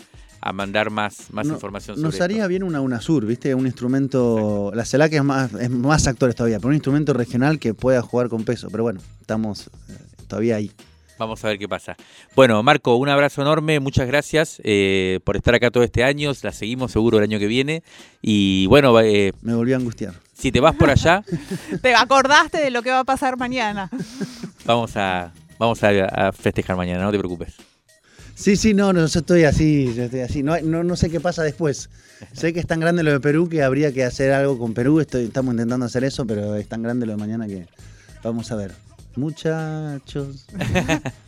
mandar 0.53 0.91
más, 0.91 1.33
más 1.33 1.47
información 1.47 1.97
sobre 1.97 2.09
Nos 2.09 2.21
haría 2.21 2.47
bien 2.47 2.63
una 2.63 2.81
UNASUR, 2.81 3.25
¿viste? 3.27 3.55
Un 3.55 3.67
instrumento, 3.67 4.71
la 4.75 4.85
CELAC 4.85 5.15
es 5.15 5.25
más, 5.25 5.53
es 5.55 5.71
más 5.71 6.07
actores 6.07 6.35
todavía, 6.35 6.59
pero 6.59 6.69
un 6.69 6.75
instrumento 6.75 7.13
regional 7.13 7.59
que 7.59 7.75
pueda 7.75 8.03
jugar 8.03 8.29
con 8.29 8.45
peso. 8.45 8.69
Pero 8.71 8.83
bueno, 8.83 9.01
estamos 9.21 9.69
eh, 9.89 9.97
todavía 10.29 10.57
ahí. 10.57 10.71
Vamos 11.19 11.45
a 11.45 11.49
ver 11.49 11.59
qué 11.59 11.69
pasa. 11.69 11.97
Bueno, 12.35 12.63
Marco, 12.63 12.97
un 12.97 13.09
abrazo 13.09 13.43
enorme, 13.43 13.79
muchas 13.79 14.07
gracias 14.07 14.61
eh, 14.65 15.21
por 15.25 15.37
estar 15.37 15.55
acá 15.55 15.71
todo 15.71 15.85
este 15.85 16.03
año, 16.03 16.33
la 16.43 16.53
seguimos 16.53 16.93
seguro 16.93 17.19
el 17.19 17.25
año 17.25 17.39
que 17.39 17.47
viene. 17.47 17.83
Y 18.21 18.67
bueno, 18.67 18.99
eh, 19.01 19.33
me 19.43 19.55
volví 19.55 19.73
a 19.73 19.77
angustiar. 19.77 20.15
Si 20.37 20.51
te 20.51 20.61
vas 20.61 20.75
por 20.75 20.91
allá. 20.91 21.23
te 21.83 21.95
acordaste 21.95 22.59
de 22.59 22.71
lo 22.71 22.83
que 22.83 22.91
va 22.91 23.01
a 23.01 23.05
pasar 23.05 23.37
mañana. 23.37 23.89
Vamos 24.65 24.97
a, 24.97 25.33
vamos 25.59 25.83
a, 25.85 26.33
festejar 26.33 26.77
mañana, 26.77 27.05
no 27.05 27.13
te 27.13 27.19
preocupes. 27.19 27.55
Sí, 28.35 28.57
sí, 28.57 28.75
no, 28.75 28.93
no, 28.93 29.07
yo 29.07 29.21
estoy 29.21 29.45
así, 29.45 29.93
yo 29.95 30.05
estoy 30.05 30.21
así. 30.21 30.43
No, 30.43 30.61
no, 30.61 30.97
sé 30.97 31.09
qué 31.09 31.21
pasa 31.21 31.43
después. 31.43 31.89
Sé 32.33 32.53
que 32.53 32.61
es 32.61 32.67
tan 32.67 32.81
grande 32.81 33.03
lo 33.03 33.13
de 33.13 33.21
Perú 33.21 33.49
que 33.49 33.63
habría 33.63 33.93
que 33.93 34.05
hacer 34.05 34.33
algo 34.33 34.59
con 34.59 34.75
Perú. 34.75 35.01
Estoy, 35.01 35.25
estamos 35.25 35.55
intentando 35.55 35.87
hacer 35.87 36.05
eso, 36.05 36.27
pero 36.27 36.57
es 36.57 36.69
tan 36.69 36.83
grande 36.83 37.07
lo 37.07 37.13
de 37.13 37.19
mañana 37.19 37.47
que 37.47 37.67
vamos 38.23 38.51
a 38.51 38.57
ver. 38.57 38.73
Muchachos. 39.17 40.47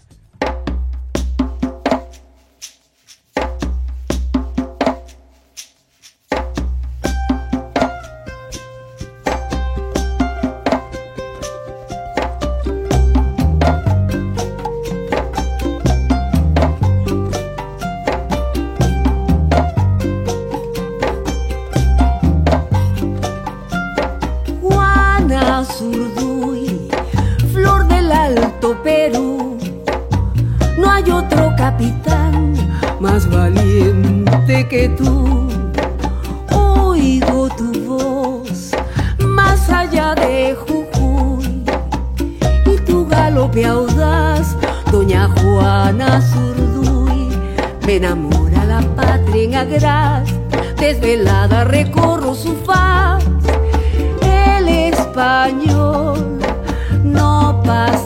Azurduy, 25.57 26.91
flor 27.51 27.89
del 27.89 28.13
Alto 28.13 28.77
Perú. 28.83 29.57
No 30.77 30.91
hay 30.91 31.11
otro 31.11 31.55
capitán 31.57 32.53
más 33.01 33.27
valiente 33.31 34.69
que 34.69 34.91
tú. 34.91 35.49
Oigo 36.53 37.49
tu 37.57 37.73
voz 37.87 38.73
más 39.19 39.71
allá 39.71 40.15
de 40.15 40.55
Jujuy 40.55 41.65
y 42.67 42.77
tu 42.85 43.07
galope 43.09 43.65
audaz, 43.65 44.55
doña 44.93 45.27
Juana 45.41 46.19
Azurduy. 46.19 47.31
Me 47.87 47.97
enamora 47.97 48.63
la 48.67 48.83
patria 48.95 49.63
en 49.63 50.77
desvelada 50.77 51.65
recorro 51.65 52.35
su 52.35 52.55
faz 52.57 53.36
español 55.17 56.39
no 57.03 57.63
pasa. 57.65 58.06